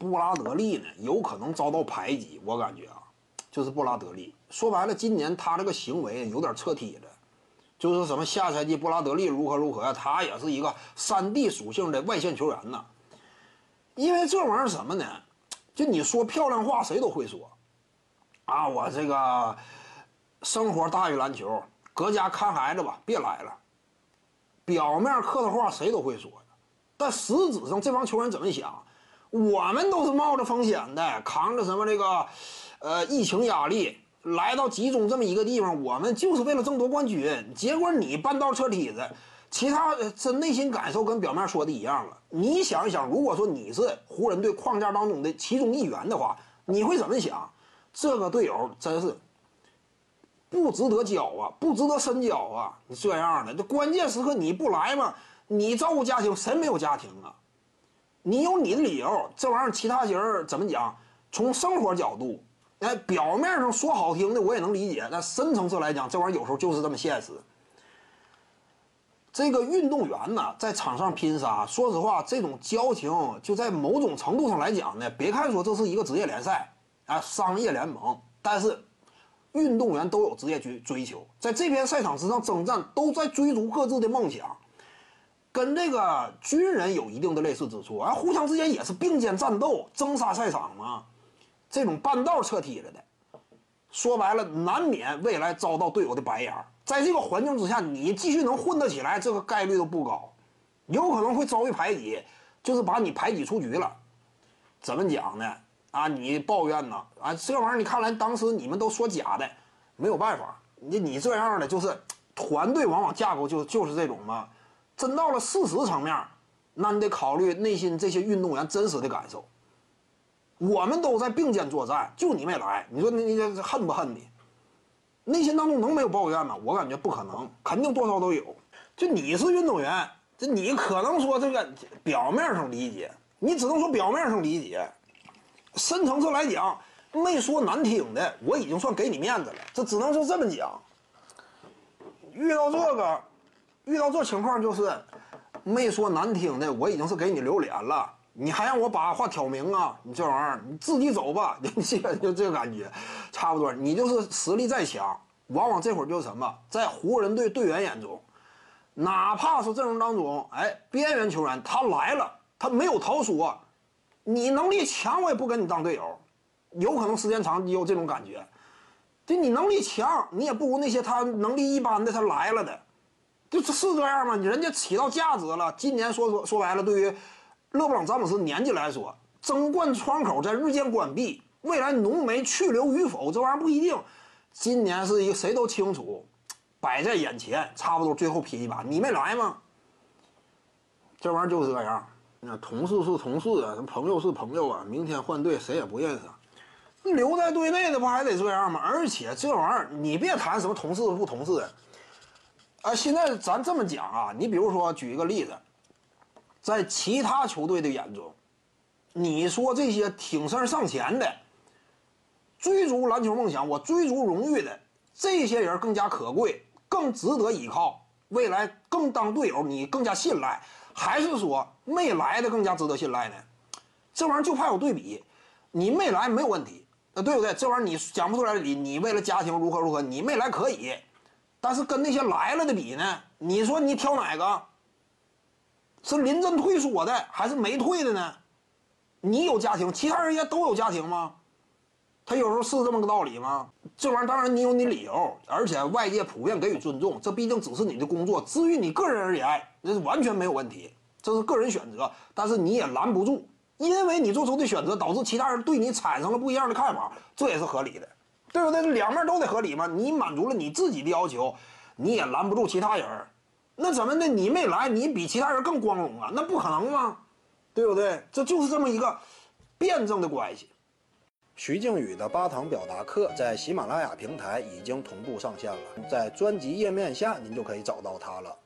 [0.00, 2.40] 布拉德利呢，有可能遭到排挤。
[2.42, 2.96] 我感觉啊，
[3.50, 4.34] 就是布拉德利。
[4.48, 7.08] 说白了，今年他这个行为有点彻底了。
[7.78, 12.82] 就是什么下赛季布拉德利如何如何，他也是一个三 D 属性的外线球员呢。
[13.94, 15.04] 因为这玩意儿什么呢？
[15.74, 17.50] 就你说漂亮话，谁都会说。
[18.46, 19.54] 啊，我这个
[20.42, 21.62] 生活大于篮球，
[21.92, 23.54] 搁家看孩子吧，别来了。
[24.64, 26.30] 表面客套话谁都会说
[26.96, 28.82] 但实质上这帮球员怎么想？
[29.30, 32.26] 我们都是冒着风险的，扛着什么这个，
[32.80, 33.96] 呃，疫情压力。
[34.22, 37.52] 来到集中这么一个地方，我们就是为了争夺冠军。
[37.54, 39.02] 结果你半道撤梯子，
[39.50, 42.18] 其他这内心感受跟表面说的一样了。
[42.28, 47.50] 你想一想，如果说你是湖人队框架当中的其中一员的话，你会怎么想？
[47.94, 49.16] 这个队友真是
[50.50, 52.78] 不值得交啊，不值得深交啊！
[52.88, 55.14] 你这样的，这关键时刻你不来嘛？
[55.46, 57.34] 你照顾家庭，谁没有家庭啊？
[58.22, 60.96] 你有你的理由，这玩意儿其他人怎么讲？
[61.32, 62.42] 从生活角度。
[62.80, 67.32] 哎，表面上说好听的我也能理解，但深层次来讲，这玩意儿有时候就是这么现实。
[69.32, 73.12] 这个运动员呢，在场上拼杀，说实话，这种交情
[73.42, 76.72] 就在某种程度上来讲呢，别看说这是一个职业联赛
[77.04, 78.82] 啊，商业联盟，但是
[79.52, 84.56] 运动员都有职业追追求，在这片赛场之上征战，都在追逐各自的梦想，
[85.52, 91.04] 跟这个军人有一定的类似之处啊，互相之间也是并肩战斗，争杀赛场嘛。
[91.68, 93.04] 这种半道撤梯了的，
[93.90, 96.54] 说白了，难免未来遭到队友的白眼。
[96.84, 100.32] 在这个环境之下，你继续能混得起来，这个概率都不高，
[100.86, 102.20] 有可能会遭遇排挤，
[102.62, 103.92] 就是把你排挤出局了。
[104.80, 105.54] 怎么讲呢？
[105.92, 106.96] 啊，你抱怨呢？
[107.20, 109.48] 啊，这玩意儿你看来当时你们都说假的，
[109.96, 111.96] 没有办法，你你这样的就是
[112.34, 114.48] 团队往往架构就就是这种嘛。
[115.00, 116.14] 真到了事实层面，
[116.74, 119.42] 那你得考虑内心这些运动员真实的感受。
[120.58, 124.28] 我们都在并肩作战，就你没来，你说你你恨不恨你？
[125.24, 126.54] 内心当中能没有抱怨吗？
[126.62, 128.54] 我感觉不可能，肯定多少都有。
[128.94, 130.06] 就你是运动员，
[130.36, 131.66] 这你可能说这个
[132.04, 134.86] 表面上理解，你只能说表面上理解，
[135.76, 136.78] 深层次来讲，
[137.12, 139.56] 没说难听的，我已经算给你面子了。
[139.72, 140.78] 这只能是这么讲。
[142.34, 143.22] 遇到这个，
[143.84, 144.92] 遇到这情况就是
[145.64, 148.12] 没说难听的，我已经是给你留脸了。
[148.32, 149.98] 你还让我把话挑明啊？
[150.02, 152.90] 你这玩意儿你自己走吧， 你基本就这个感觉，
[153.32, 153.72] 差不多。
[153.72, 158.22] 你就是实力再强，往往这会儿就是什么，在湖人队队员眼中，
[158.94, 163.58] 哪怕是阵容当中，哎，边缘球员他来了，他没有逃说，
[164.22, 166.18] 你能力强，我也不跟你当队友。
[166.78, 168.46] 有可能时间长，你有这种感觉，
[169.26, 172.80] 就你能力强，你也不如那些他能力一般的他来了的，
[173.50, 174.36] 就是是这样吗？
[174.36, 175.74] 人家起到价值了。
[175.76, 177.14] 今年说说说白了，对于。
[177.72, 183.96] 勒布朗·詹姆斯年纪来说，争冠窗口在日渐关闭，未来浓眉去留与否，这玩意儿不一定。
[184.52, 186.26] 今年是一个谁都清楚，
[186.80, 188.82] 摆在眼前，差不多最后拼一把。
[188.82, 189.58] 你没来吗？
[191.20, 192.04] 这玩意儿就是这样。
[192.40, 197.12] 那同事是同事啊，朋友是朋友啊，明天换队谁也不认识。
[197.12, 198.80] 留在队内的不还得这样吗？
[198.82, 201.72] 而且这玩意儿你别谈什么同事不同事的，
[202.82, 205.52] 啊，现在咱这么讲啊，你比如说举一个例子。
[206.62, 208.30] 在其他球队的眼中，
[209.14, 211.26] 你说这些挺身上前的、
[212.58, 214.78] 追逐篮球梦想、我追逐荣誉的
[215.14, 220.60] 这些人更加可贵、更值得依靠，未来更当队友你更加信赖，
[220.92, 223.36] 还是说没来的更加值得信赖呢？
[224.12, 225.24] 这玩意儿就怕有对比，
[225.70, 227.54] 你没来没有问题，那对不对？
[227.54, 230.92] 这玩意儿你讲不出来理，你为了家庭如何如何，你没来可以，
[231.60, 233.18] 但是跟那些来了的比呢？
[233.38, 234.62] 你说你挑哪个？
[236.02, 238.34] 是临阵退缩的，还是没退的呢？
[239.20, 241.34] 你有家庭，其他人也都有家庭吗？
[242.24, 243.68] 他有时候是这么个道理吗？
[243.96, 248.40] 这玩意儿当然你有你理由，而且外界普遍给予尊重，这毕竟只是你的工作。
[248.42, 252.10] 至于你个人而言，那是完全没有问题，这是个人选择。
[252.32, 253.46] 但是你也拦不住，
[253.76, 258.08] 因为你做出的选择导致其他人对你产生了不一样的看法，这也是合理的，
[258.52, 258.82] 对不对？
[258.92, 259.86] 两面都得合理嘛。
[259.86, 261.54] 你满足了你自己的要求，
[261.96, 263.06] 你也拦不住其他人。
[263.76, 264.28] 那怎么的？
[264.28, 266.30] 你没来，你比其他人更光荣啊？
[266.32, 267.16] 那不可能吗？
[267.72, 268.22] 对不对？
[268.30, 269.16] 这就是这么一个
[269.78, 270.68] 辩证的关系。
[271.56, 275.78] 徐静宇的八堂表达课在喜马拉雅平台已经同步上线了，
[276.10, 278.56] 在专辑页面下您就可以找到它了。